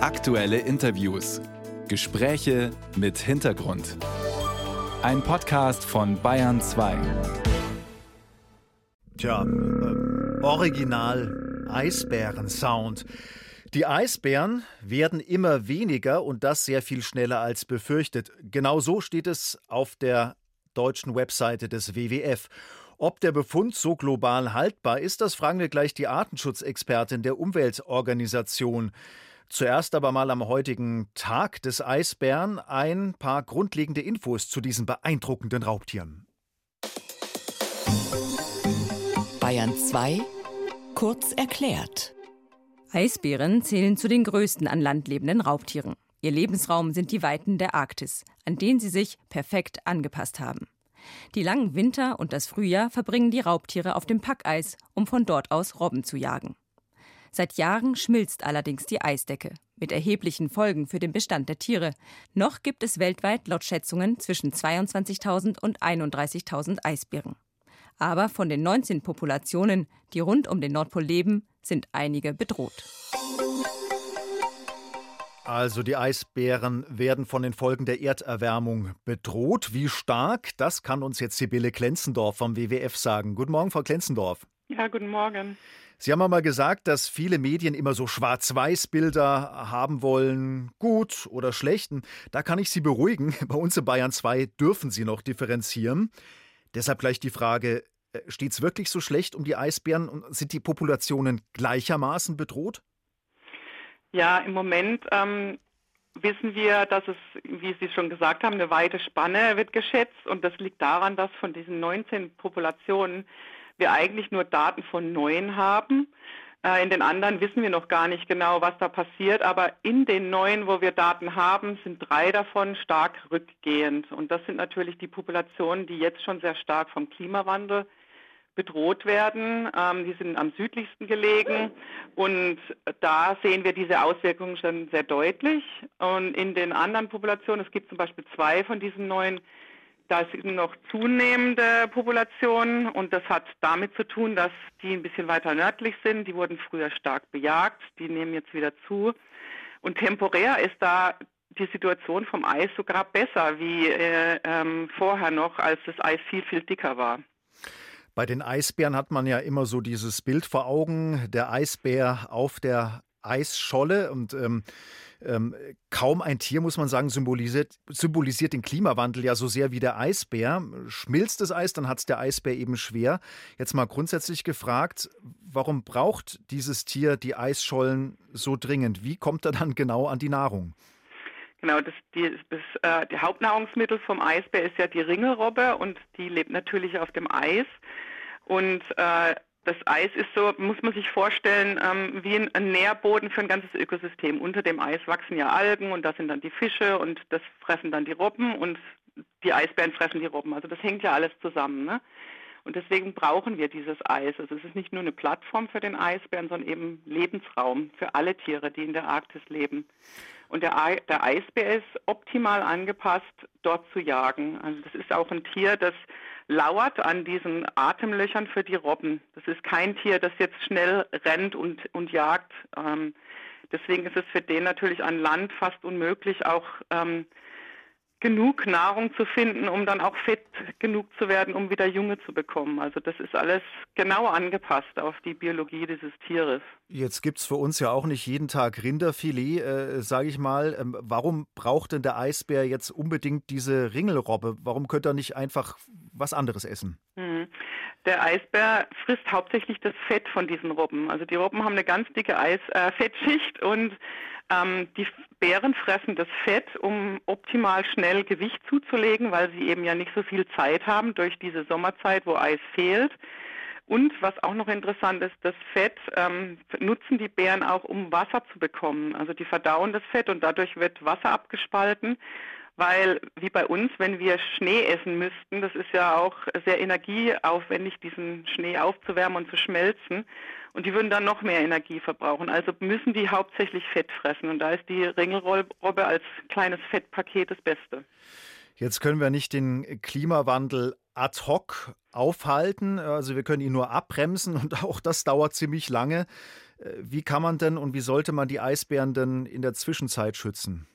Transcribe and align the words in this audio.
Aktuelle 0.00 0.58
Interviews. 0.58 1.40
Gespräche 1.88 2.70
mit 2.94 3.18
Hintergrund. 3.18 3.96
Ein 5.02 5.22
Podcast 5.22 5.84
von 5.84 6.22
Bayern 6.22 6.60
2. 6.60 6.96
Tja, 9.16 9.42
äh, 9.42 10.44
Original 10.44 11.66
Eisbären-Sound. 11.68 13.06
Die 13.74 13.86
Eisbären 13.86 14.62
werden 14.82 15.18
immer 15.18 15.66
weniger 15.66 16.22
und 16.22 16.44
das 16.44 16.64
sehr 16.64 16.80
viel 16.80 17.02
schneller 17.02 17.40
als 17.40 17.64
befürchtet. 17.64 18.30
Genau 18.40 18.78
so 18.78 19.00
steht 19.00 19.26
es 19.26 19.58
auf 19.66 19.96
der 19.96 20.36
deutschen 20.74 21.16
Webseite 21.16 21.68
des 21.68 21.96
WWF. 21.96 22.48
Ob 22.98 23.18
der 23.18 23.32
Befund 23.32 23.74
so 23.74 23.96
global 23.96 24.52
haltbar 24.52 25.00
ist, 25.00 25.22
das 25.22 25.34
fragen 25.34 25.58
wir 25.58 25.68
gleich 25.68 25.92
die 25.92 26.06
Artenschutzexpertin 26.06 27.22
der 27.22 27.36
Umweltorganisation. 27.40 28.92
Zuerst 29.50 29.94
aber 29.94 30.12
mal 30.12 30.30
am 30.30 30.46
heutigen 30.46 31.08
Tag 31.14 31.62
des 31.62 31.80
Eisbären 31.80 32.58
ein 32.58 33.14
paar 33.18 33.42
grundlegende 33.42 34.02
Infos 34.02 34.48
zu 34.48 34.60
diesen 34.60 34.84
beeindruckenden 34.84 35.62
Raubtieren. 35.62 36.26
Bayern 39.40 39.74
2 39.76 40.20
kurz 40.94 41.32
erklärt. 41.32 42.14
Eisbären 42.90 43.62
zählen 43.62 43.96
zu 43.96 44.08
den 44.08 44.24
größten 44.24 44.66
an 44.66 44.80
Land 44.80 45.08
lebenden 45.08 45.40
Raubtieren. 45.40 45.94
Ihr 46.20 46.32
Lebensraum 46.32 46.92
sind 46.92 47.12
die 47.12 47.22
Weiten 47.22 47.56
der 47.56 47.74
Arktis, 47.74 48.24
an 48.44 48.56
denen 48.56 48.80
sie 48.80 48.88
sich 48.88 49.16
perfekt 49.28 49.86
angepasst 49.86 50.40
haben. 50.40 50.66
Die 51.34 51.42
langen 51.42 51.74
Winter 51.74 52.18
und 52.18 52.32
das 52.32 52.46
Frühjahr 52.46 52.90
verbringen 52.90 53.30
die 53.30 53.40
Raubtiere 53.40 53.94
auf 53.94 54.06
dem 54.06 54.20
Packeis, 54.20 54.76
um 54.94 55.06
von 55.06 55.24
dort 55.24 55.50
aus 55.50 55.78
Robben 55.78 56.02
zu 56.02 56.16
jagen. 56.16 56.56
Seit 57.32 57.54
Jahren 57.54 57.96
schmilzt 57.96 58.44
allerdings 58.44 58.86
die 58.86 59.00
Eisdecke, 59.00 59.54
mit 59.76 59.92
erheblichen 59.92 60.48
Folgen 60.48 60.86
für 60.86 60.98
den 60.98 61.12
Bestand 61.12 61.48
der 61.48 61.58
Tiere. 61.58 61.92
Noch 62.34 62.62
gibt 62.62 62.82
es 62.82 62.98
weltweit 62.98 63.48
laut 63.48 63.64
Schätzungen 63.64 64.18
zwischen 64.18 64.52
22.000 64.52 65.58
und 65.60 65.80
31.000 65.80 66.78
Eisbären. 66.84 67.36
Aber 67.98 68.28
von 68.28 68.48
den 68.48 68.62
19 68.62 69.02
Populationen, 69.02 69.88
die 70.12 70.20
rund 70.20 70.48
um 70.48 70.60
den 70.60 70.72
Nordpol 70.72 71.02
leben, 71.02 71.46
sind 71.62 71.88
einige 71.92 72.32
bedroht. 72.32 72.84
Also 75.48 75.82
die 75.82 75.96
Eisbären 75.96 76.84
werden 76.90 77.24
von 77.24 77.40
den 77.40 77.54
Folgen 77.54 77.86
der 77.86 78.02
Erderwärmung 78.02 78.92
bedroht. 79.06 79.72
Wie 79.72 79.88
stark? 79.88 80.50
Das 80.58 80.82
kann 80.82 81.02
uns 81.02 81.20
jetzt 81.20 81.38
Sibylle 81.38 81.72
Klenzendorf 81.72 82.36
vom 82.36 82.54
WWF 82.54 82.94
sagen. 82.94 83.34
Guten 83.34 83.52
Morgen, 83.52 83.70
Frau 83.70 83.82
Klenzendorf. 83.82 84.46
Ja, 84.78 84.86
guten 84.86 85.08
Morgen. 85.08 85.58
Sie 85.98 86.12
haben 86.12 86.22
einmal 86.22 86.40
gesagt, 86.40 86.86
dass 86.86 87.08
viele 87.08 87.38
Medien 87.38 87.74
immer 87.74 87.94
so 87.94 88.06
Schwarz-Weiß-Bilder 88.06 89.68
haben 89.72 90.02
wollen, 90.02 90.70
gut 90.78 91.26
oder 91.30 91.52
schlechten. 91.52 92.02
Da 92.30 92.44
kann 92.44 92.60
ich 92.60 92.70
Sie 92.70 92.80
beruhigen. 92.80 93.34
Bei 93.48 93.56
uns 93.56 93.76
in 93.76 93.84
Bayern 93.84 94.12
2 94.12 94.46
dürfen 94.60 94.92
Sie 94.92 95.04
noch 95.04 95.20
differenzieren. 95.20 96.12
Deshalb 96.76 97.00
gleich 97.00 97.18
die 97.18 97.30
Frage, 97.30 97.82
äh, 98.12 98.20
steht 98.28 98.52
es 98.52 98.62
wirklich 98.62 98.88
so 98.88 99.00
schlecht 99.00 99.34
um 99.34 99.42
die 99.42 99.56
Eisbären 99.56 100.08
und 100.08 100.32
sind 100.32 100.52
die 100.52 100.60
Populationen 100.60 101.40
gleichermaßen 101.54 102.36
bedroht? 102.36 102.80
Ja, 104.12 104.38
im 104.38 104.52
Moment 104.52 105.04
ähm, 105.10 105.58
wissen 106.14 106.54
wir, 106.54 106.86
dass 106.86 107.02
es, 107.08 107.16
wie 107.42 107.74
Sie 107.80 107.88
schon 107.88 108.10
gesagt 108.10 108.44
haben, 108.44 108.54
eine 108.54 108.70
weite 108.70 109.00
Spanne 109.00 109.56
wird 109.56 109.72
geschätzt 109.72 110.24
und 110.26 110.44
das 110.44 110.56
liegt 110.58 110.80
daran, 110.80 111.16
dass 111.16 111.32
von 111.40 111.52
diesen 111.52 111.80
19 111.80 112.30
Populationen 112.36 113.24
wir 113.78 113.92
eigentlich 113.92 114.30
nur 114.30 114.44
Daten 114.44 114.82
von 114.82 115.12
neun 115.12 115.56
haben. 115.56 116.08
Äh, 116.64 116.82
in 116.82 116.90
den 116.90 117.02
anderen 117.02 117.40
wissen 117.40 117.62
wir 117.62 117.70
noch 117.70 117.88
gar 117.88 118.08
nicht 118.08 118.28
genau, 118.28 118.60
was 118.60 118.76
da 118.78 118.88
passiert, 118.88 119.42
aber 119.42 119.72
in 119.82 120.04
den 120.04 120.30
neuen, 120.30 120.66
wo 120.66 120.80
wir 120.80 120.92
Daten 120.92 121.36
haben, 121.36 121.78
sind 121.84 121.98
drei 121.98 122.32
davon 122.32 122.76
stark 122.76 123.14
rückgehend. 123.30 124.10
Und 124.12 124.30
das 124.30 124.44
sind 124.46 124.56
natürlich 124.56 124.98
die 124.98 125.06
Populationen, 125.06 125.86
die 125.86 125.98
jetzt 125.98 126.22
schon 126.22 126.40
sehr 126.40 126.56
stark 126.56 126.90
vom 126.90 127.08
Klimawandel 127.08 127.86
bedroht 128.58 129.06
werden. 129.06 129.70
Ähm, 129.78 130.04
die 130.04 130.14
sind 130.14 130.36
am 130.36 130.52
südlichsten 130.56 131.06
gelegen 131.06 131.70
und 132.16 132.58
da 132.98 133.36
sehen 133.40 133.62
wir 133.62 133.72
diese 133.72 134.02
Auswirkungen 134.02 134.56
schon 134.56 134.88
sehr 134.90 135.04
deutlich. 135.04 135.62
Und 135.98 136.36
in 136.36 136.54
den 136.56 136.72
anderen 136.72 137.08
Populationen, 137.08 137.64
es 137.64 137.70
gibt 137.70 137.88
zum 137.88 137.98
Beispiel 137.98 138.24
zwei 138.34 138.64
von 138.64 138.80
diesen 138.80 139.06
neuen, 139.06 139.40
da 140.08 140.24
sind 140.32 140.44
noch 140.46 140.74
zunehmende 140.90 141.88
Populationen 141.92 142.88
und 142.88 143.12
das 143.12 143.22
hat 143.24 143.44
damit 143.60 143.94
zu 143.94 144.04
tun, 144.04 144.34
dass 144.34 144.50
die 144.82 144.94
ein 144.94 145.02
bisschen 145.02 145.28
weiter 145.28 145.54
nördlich 145.54 145.94
sind. 146.02 146.26
Die 146.26 146.34
wurden 146.34 146.58
früher 146.70 146.90
stark 146.90 147.30
bejagt, 147.30 147.80
die 147.98 148.08
nehmen 148.08 148.32
jetzt 148.32 148.52
wieder 148.54 148.72
zu. 148.86 149.12
Und 149.82 149.98
temporär 149.98 150.58
ist 150.58 150.76
da 150.80 151.14
die 151.58 151.68
Situation 151.72 152.24
vom 152.24 152.44
Eis 152.44 152.70
sogar 152.76 153.04
besser 153.04 153.58
wie 153.58 153.88
äh, 153.88 154.40
ähm, 154.44 154.88
vorher 154.96 155.30
noch, 155.30 155.58
als 155.58 155.80
das 155.86 155.94
Eis 155.98 156.20
viel, 156.30 156.42
viel 156.42 156.62
dicker 156.62 156.96
war. 156.96 157.20
Bei 158.14 158.26
den 158.26 158.42
Eisbären 158.42 158.96
hat 158.96 159.10
man 159.10 159.26
ja 159.26 159.38
immer 159.38 159.66
so 159.66 159.80
dieses 159.80 160.22
Bild 160.22 160.46
vor 160.46 160.66
Augen, 160.66 161.30
der 161.30 161.52
Eisbär 161.52 162.28
auf 162.30 162.60
der 162.60 163.02
Eisscholle 163.28 164.10
und 164.10 164.34
ähm, 164.34 164.62
ähm, 165.24 165.54
kaum 165.90 166.22
ein 166.22 166.38
Tier, 166.38 166.60
muss 166.60 166.76
man 166.76 166.88
sagen, 166.88 167.08
symbolisiert, 167.08 167.74
symbolisiert 167.88 168.52
den 168.52 168.62
Klimawandel 168.62 169.24
ja 169.24 169.34
so 169.34 169.48
sehr 169.48 169.72
wie 169.72 169.80
der 169.80 169.98
Eisbär. 169.98 170.62
Schmilzt 170.86 171.40
das 171.40 171.50
Eis, 171.50 171.72
dann 171.72 171.88
hat 171.88 171.98
es 171.98 172.06
der 172.06 172.18
Eisbär 172.18 172.54
eben 172.54 172.76
schwer. 172.76 173.20
Jetzt 173.58 173.74
mal 173.74 173.86
grundsätzlich 173.86 174.44
gefragt, 174.44 175.10
warum 175.42 175.82
braucht 175.82 176.38
dieses 176.50 176.84
Tier 176.84 177.16
die 177.16 177.34
Eisschollen 177.34 178.16
so 178.32 178.56
dringend? 178.56 179.02
Wie 179.02 179.16
kommt 179.16 179.44
er 179.44 179.52
dann 179.52 179.74
genau 179.74 180.06
an 180.06 180.18
die 180.18 180.28
Nahrung? 180.28 180.74
Genau, 181.60 181.80
das, 181.80 181.94
die, 182.14 182.38
das 182.50 182.60
äh, 182.82 183.06
die 183.08 183.18
Hauptnahrungsmittel 183.18 183.98
vom 183.98 184.20
Eisbär 184.20 184.62
ist 184.62 184.78
ja 184.78 184.86
die 184.86 185.00
Ringelrobbe 185.00 185.76
und 185.76 185.98
die 186.16 186.28
lebt 186.28 186.50
natürlich 186.50 186.98
auf 187.00 187.10
dem 187.10 187.28
Eis. 187.28 187.66
Und 188.44 188.82
äh, 188.96 189.34
das 189.68 189.76
Eis 189.86 190.10
ist 190.14 190.28
so, 190.34 190.54
muss 190.56 190.80
man 190.82 190.94
sich 190.94 191.08
vorstellen, 191.10 191.78
ähm, 191.84 192.24
wie 192.24 192.36
ein, 192.36 192.54
ein, 192.54 192.72
Nährboden 192.72 193.30
für 193.30 193.42
ein 193.42 193.48
ganzes 193.48 193.72
Ökosystem. 193.74 194.40
Unter 194.40 194.62
dem 194.62 194.80
Eis 194.80 195.00
wachsen 195.06 195.36
ja 195.36 195.50
Algen 195.50 195.92
und 195.92 196.02
da 196.02 196.14
sind 196.14 196.28
dann 196.28 196.40
die 196.40 196.50
Fische 196.50 196.98
und 196.98 197.20
das 197.28 197.42
fressen 197.60 197.90
dann 197.90 198.06
die 198.06 198.12
Robben 198.12 198.56
und 198.56 198.78
die 199.44 199.52
Eisbären 199.52 199.92
fressen 199.92 200.20
die 200.20 200.26
Robben. 200.26 200.54
Also 200.54 200.68
das 200.68 200.82
hängt 200.82 201.02
ja 201.02 201.12
alles 201.12 201.32
zusammen. 201.42 201.84
Ne? 201.84 202.00
Und 202.64 202.76
deswegen 202.76 203.14
brauchen 203.14 203.58
wir 203.58 203.68
dieses 203.68 203.96
Eis. 204.04 204.34
Also 204.38 204.56
es 204.56 204.64
ist 204.64 204.74
nicht 204.74 204.92
nur 204.92 205.00
eine 205.00 205.12
Plattform 205.12 205.68
für 205.68 205.80
den 205.80 205.94
Eisbären, 205.94 206.48
sondern 206.48 206.68
eben 206.68 207.02
Lebensraum 207.06 207.90
für 207.98 208.14
alle 208.14 208.36
Tiere, 208.36 208.70
die 208.70 208.84
in 208.84 208.92
der 208.92 209.08
Arktis 209.08 209.42
leben. 209.48 209.86
Und 210.48 210.62
der, 210.62 210.96
der 211.08 211.22
Eisbär 211.22 211.76
ist 211.76 212.00
optimal 212.06 212.62
angepasst, 212.62 213.24
dort 213.62 213.84
zu 213.92 214.00
jagen. 214.00 214.58
Also 214.62 214.80
das 214.80 214.94
ist 214.94 215.12
auch 215.12 215.30
ein 215.30 215.44
Tier, 215.52 215.76
das 215.76 215.94
lauert 216.48 216.98
an 216.98 217.24
diesen 217.24 217.66
Atemlöchern 217.74 218.46
für 218.46 218.64
die 218.64 218.74
Robben. 218.74 219.20
Das 219.34 219.46
ist 219.46 219.62
kein 219.62 219.96
Tier, 219.96 220.18
das 220.18 220.32
jetzt 220.38 220.56
schnell 220.64 221.06
rennt 221.24 221.54
und, 221.54 221.82
und 221.94 222.10
jagt. 222.10 222.50
Ähm, 222.76 223.14
deswegen 223.70 224.06
ist 224.06 224.16
es 224.16 224.24
für 224.32 224.40
den 224.40 224.64
natürlich 224.64 225.04
an 225.04 225.20
Land 225.20 225.52
fast 225.52 225.84
unmöglich, 225.84 226.46
auch 226.46 226.64
ähm, 226.90 227.26
genug 228.20 228.66
Nahrung 228.66 229.14
zu 229.14 229.24
finden, 229.24 229.68
um 229.68 229.86
dann 229.86 230.00
auch 230.00 230.16
fett 230.24 230.44
genug 230.78 231.06
zu 231.18 231.28
werden, 231.28 231.54
um 231.54 231.70
wieder 231.70 231.86
Junge 231.86 232.18
zu 232.20 232.32
bekommen. 232.32 232.80
Also 232.80 233.00
das 233.00 233.14
ist 233.20 233.34
alles 233.34 233.62
genau 233.94 234.26
angepasst 234.26 234.98
auf 234.98 235.14
die 235.24 235.34
Biologie 235.34 235.86
dieses 235.86 236.12
Tieres. 236.26 236.60
Jetzt 236.88 237.22
gibt 237.22 237.38
es 237.38 237.46
für 237.46 237.54
uns 237.54 237.78
ja 237.78 237.90
auch 237.90 238.06
nicht 238.06 238.26
jeden 238.26 238.48
Tag 238.48 238.82
Rinderfilet, 238.82 239.60
äh, 239.60 240.02
sage 240.02 240.28
ich 240.28 240.38
mal. 240.38 240.76
Ähm, 240.78 240.96
warum 241.00 241.46
braucht 241.54 241.92
denn 241.92 242.02
der 242.02 242.18
Eisbär 242.18 242.66
jetzt 242.66 242.90
unbedingt 242.90 243.50
diese 243.50 243.94
Ringelrobbe? 243.94 244.56
Warum 244.62 244.88
könnte 244.88 245.10
er 245.10 245.14
nicht 245.14 245.36
einfach 245.36 245.78
was 246.12 246.32
anderes 246.32 246.64
essen? 246.64 246.98
Hm. 247.16 247.46
Der 248.06 248.22
Eisbär 248.22 248.88
frisst 249.04 249.30
hauptsächlich 249.30 249.78
das 249.80 249.94
Fett 250.06 250.26
von 250.28 250.48
diesen 250.48 250.70
Robben. 250.70 251.10
Also 251.10 251.24
die 251.24 251.34
Robben 251.34 251.62
haben 251.64 251.72
eine 251.72 251.84
ganz 251.84 252.08
dicke 252.14 252.38
Eis, 252.38 252.60
äh, 252.70 252.90
Fettschicht 252.92 253.62
und 253.62 253.92
ähm, 254.50 254.88
die 254.96 255.06
Bären 255.40 255.74
fressen 255.74 256.16
das 256.16 256.28
Fett, 256.44 256.76
um 256.76 257.20
optimal 257.26 257.84
schnell 257.84 258.24
Gewicht 258.24 258.60
zuzulegen, 258.68 259.30
weil 259.30 259.50
sie 259.52 259.68
eben 259.68 259.84
ja 259.84 259.94
nicht 259.94 260.10
so 260.14 260.22
viel 260.22 260.46
Zeit 260.56 260.86
haben 260.86 261.14
durch 261.14 261.38
diese 261.38 261.64
Sommerzeit, 261.64 262.26
wo 262.26 262.34
Eis 262.34 262.60
fehlt. 262.74 263.12
Und 263.86 264.12
was 264.20 264.34
auch 264.42 264.54
noch 264.54 264.68
interessant 264.68 265.22
ist, 265.22 265.34
das 265.42 265.54
Fett 265.72 265.96
ähm, 266.14 266.58
nutzen 266.78 267.16
die 267.16 267.28
Bären 267.28 267.62
auch, 267.62 267.84
um 267.84 268.12
Wasser 268.12 268.42
zu 268.52 268.58
bekommen. 268.58 269.14
Also 269.16 269.32
die 269.32 269.46
verdauen 269.46 269.92
das 269.92 270.02
Fett 270.10 270.28
und 270.28 270.42
dadurch 270.42 270.76
wird 270.76 271.02
Wasser 271.02 271.30
abgespalten 271.30 272.18
weil 272.78 273.20
wie 273.40 273.50
bei 273.50 273.66
uns, 273.66 273.90
wenn 273.98 274.20
wir 274.20 274.38
Schnee 274.56 274.84
essen 274.84 275.18
müssten, 275.18 275.60
das 275.60 275.74
ist 275.74 275.92
ja 275.92 276.16
auch 276.16 276.36
sehr 276.64 276.80
energieaufwendig, 276.80 277.98
diesen 278.00 278.46
Schnee 278.54 278.78
aufzuwärmen 278.78 279.44
und 279.44 279.50
zu 279.50 279.56
schmelzen. 279.56 280.24
Und 280.74 280.86
die 280.86 280.94
würden 280.94 281.10
dann 281.10 281.24
noch 281.24 281.42
mehr 281.42 281.58
Energie 281.58 281.98
verbrauchen. 281.98 282.48
Also 282.48 282.72
müssen 282.78 283.14
die 283.14 283.28
hauptsächlich 283.28 283.82
Fett 283.92 284.12
fressen. 284.22 284.48
Und 284.48 284.60
da 284.60 284.70
ist 284.70 284.88
die 284.88 285.02
Ringelrobbe 285.02 286.06
als 286.06 286.22
kleines 286.50 286.78
Fettpaket 286.90 287.50
das 287.50 287.60
Beste. 287.62 288.04
Jetzt 288.76 289.00
können 289.00 289.18
wir 289.18 289.30
nicht 289.30 289.54
den 289.54 290.00
Klimawandel 290.00 290.94
ad 291.14 291.40
hoc 291.48 291.96
aufhalten. 292.12 293.00
Also 293.00 293.34
wir 293.34 293.42
können 293.42 293.60
ihn 293.60 293.72
nur 293.72 293.90
abbremsen 293.90 294.54
und 294.54 294.84
auch 294.84 295.00
das 295.00 295.24
dauert 295.24 295.52
ziemlich 295.52 295.88
lange. 295.88 296.26
Äh, 296.78 296.90
wie 297.00 297.22
kann 297.22 297.42
man 297.42 297.58
denn 297.58 297.76
und 297.76 297.92
wie 297.92 298.00
sollte 298.00 298.30
man 298.30 298.46
die 298.46 298.60
Eisbären 298.60 299.14
denn 299.14 299.46
in 299.46 299.62
der 299.62 299.74
Zwischenzeit 299.74 300.36
schützen? 300.36 300.86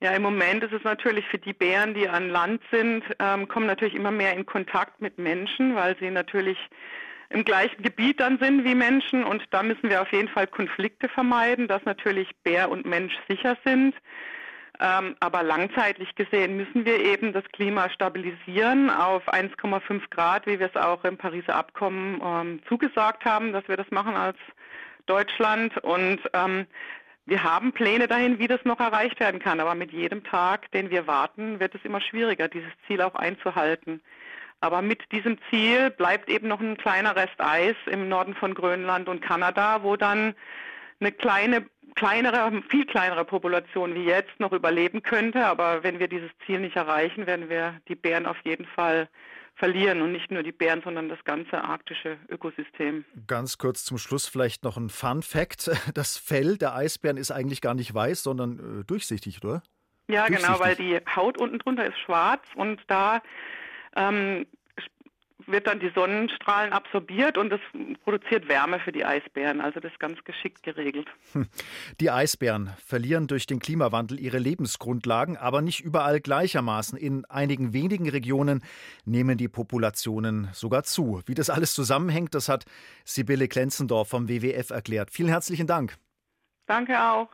Ja, 0.00 0.12
im 0.12 0.22
Moment 0.22 0.62
ist 0.62 0.72
es 0.72 0.84
natürlich 0.84 1.26
für 1.26 1.38
die 1.38 1.52
Bären, 1.52 1.92
die 1.92 2.08
an 2.08 2.30
Land 2.30 2.62
sind, 2.70 3.02
ähm, 3.18 3.48
kommen 3.48 3.66
natürlich 3.66 3.96
immer 3.96 4.12
mehr 4.12 4.32
in 4.32 4.46
Kontakt 4.46 5.00
mit 5.00 5.18
Menschen, 5.18 5.74
weil 5.74 5.96
sie 5.98 6.10
natürlich 6.10 6.58
im 7.30 7.44
gleichen 7.44 7.82
Gebiet 7.82 8.20
dann 8.20 8.38
sind 8.38 8.64
wie 8.64 8.76
Menschen 8.76 9.24
und 9.24 9.42
da 9.50 9.62
müssen 9.62 9.90
wir 9.90 10.00
auf 10.00 10.12
jeden 10.12 10.28
Fall 10.28 10.46
Konflikte 10.46 11.08
vermeiden, 11.08 11.66
dass 11.66 11.84
natürlich 11.84 12.28
Bär 12.44 12.70
und 12.70 12.86
Mensch 12.86 13.14
sicher 13.28 13.56
sind. 13.64 13.94
Ähm, 14.80 15.16
aber 15.18 15.42
langzeitlich 15.42 16.14
gesehen 16.14 16.56
müssen 16.56 16.84
wir 16.84 17.00
eben 17.00 17.32
das 17.32 17.44
Klima 17.52 17.90
stabilisieren 17.90 18.90
auf 18.90 19.28
1,5 19.28 20.08
Grad, 20.10 20.46
wie 20.46 20.60
wir 20.60 20.70
es 20.72 20.80
auch 20.80 21.02
im 21.02 21.18
Pariser 21.18 21.56
Abkommen 21.56 22.20
ähm, 22.24 22.60
zugesagt 22.68 23.24
haben, 23.24 23.52
dass 23.52 23.66
wir 23.66 23.76
das 23.76 23.90
machen 23.90 24.14
als 24.14 24.38
Deutschland. 25.06 25.76
Und 25.78 26.20
ähm, 26.32 26.66
wir 27.28 27.44
haben 27.44 27.72
Pläne 27.72 28.08
dahin, 28.08 28.38
wie 28.38 28.48
das 28.48 28.64
noch 28.64 28.80
erreicht 28.80 29.20
werden 29.20 29.38
kann. 29.38 29.60
Aber 29.60 29.74
mit 29.74 29.92
jedem 29.92 30.24
Tag, 30.24 30.70
den 30.72 30.90
wir 30.90 31.06
warten, 31.06 31.60
wird 31.60 31.74
es 31.74 31.84
immer 31.84 32.00
schwieriger, 32.00 32.48
dieses 32.48 32.72
Ziel 32.86 33.02
auch 33.02 33.14
einzuhalten. 33.14 34.00
Aber 34.60 34.82
mit 34.82 35.12
diesem 35.12 35.38
Ziel 35.50 35.90
bleibt 35.90 36.28
eben 36.28 36.48
noch 36.48 36.60
ein 36.60 36.78
kleiner 36.78 37.14
Rest 37.14 37.38
Eis 37.38 37.76
im 37.86 38.08
Norden 38.08 38.34
von 38.34 38.54
Grönland 38.54 39.08
und 39.08 39.20
Kanada, 39.20 39.82
wo 39.82 39.96
dann 39.96 40.34
eine 41.00 41.12
kleine 41.12 41.66
kleinere, 41.98 42.62
viel 42.68 42.86
kleinere 42.86 43.24
Population 43.24 43.94
wie 43.94 44.04
jetzt 44.04 44.38
noch 44.38 44.52
überleben 44.52 45.02
könnte. 45.02 45.44
Aber 45.44 45.82
wenn 45.82 45.98
wir 45.98 46.06
dieses 46.08 46.30
Ziel 46.46 46.60
nicht 46.60 46.76
erreichen, 46.76 47.26
werden 47.26 47.48
wir 47.48 47.80
die 47.88 47.96
Bären 47.96 48.26
auf 48.26 48.36
jeden 48.44 48.66
Fall 48.66 49.08
verlieren 49.56 50.00
und 50.02 50.12
nicht 50.12 50.30
nur 50.30 50.44
die 50.44 50.52
Bären, 50.52 50.80
sondern 50.82 51.08
das 51.08 51.18
ganze 51.24 51.64
arktische 51.64 52.16
Ökosystem. 52.28 53.04
Ganz 53.26 53.58
kurz 53.58 53.84
zum 53.84 53.98
Schluss 53.98 54.28
vielleicht 54.28 54.62
noch 54.62 54.76
ein 54.76 54.88
Fun 54.88 55.22
Fact. 55.22 55.70
Das 55.94 56.16
Fell 56.16 56.56
der 56.56 56.76
Eisbären 56.76 57.16
ist 57.16 57.32
eigentlich 57.32 57.60
gar 57.60 57.74
nicht 57.74 57.92
weiß, 57.92 58.22
sondern 58.22 58.80
äh, 58.80 58.84
durchsichtig, 58.84 59.42
oder? 59.42 59.62
Ja, 60.08 60.28
genau, 60.28 60.60
weil 60.60 60.76
die 60.76 61.00
Haut 61.16 61.36
unten 61.38 61.58
drunter 61.58 61.86
ist 61.86 61.98
schwarz 61.98 62.42
und 62.54 62.80
da 62.86 63.20
ähm, 63.96 64.46
wird 65.48 65.66
dann 65.66 65.80
die 65.80 65.90
Sonnenstrahlen 65.94 66.72
absorbiert 66.72 67.38
und 67.38 67.50
das 67.50 67.60
produziert 68.04 68.48
Wärme 68.48 68.80
für 68.80 68.92
die 68.92 69.04
Eisbären. 69.04 69.60
Also 69.60 69.80
das 69.80 69.92
ist 69.92 70.00
ganz 70.00 70.22
geschickt 70.24 70.62
geregelt. 70.62 71.08
Hm. 71.32 71.46
Die 72.00 72.10
Eisbären 72.10 72.70
verlieren 72.84 73.26
durch 73.26 73.46
den 73.46 73.58
Klimawandel 73.58 74.20
ihre 74.20 74.38
Lebensgrundlagen, 74.38 75.36
aber 75.36 75.62
nicht 75.62 75.80
überall 75.80 76.20
gleichermaßen. 76.20 76.98
In 76.98 77.24
einigen 77.26 77.72
wenigen 77.72 78.08
Regionen 78.08 78.62
nehmen 79.04 79.38
die 79.38 79.48
Populationen 79.48 80.48
sogar 80.52 80.84
zu. 80.84 81.22
Wie 81.26 81.34
das 81.34 81.50
alles 81.50 81.74
zusammenhängt, 81.74 82.34
das 82.34 82.48
hat 82.48 82.64
Sibylle 83.04 83.48
Klenzendorf 83.48 84.08
vom 84.08 84.28
WWF 84.28 84.70
erklärt. 84.70 85.10
Vielen 85.10 85.28
herzlichen 85.28 85.66
Dank. 85.66 85.96
Danke 86.66 87.00
auch. 87.02 87.28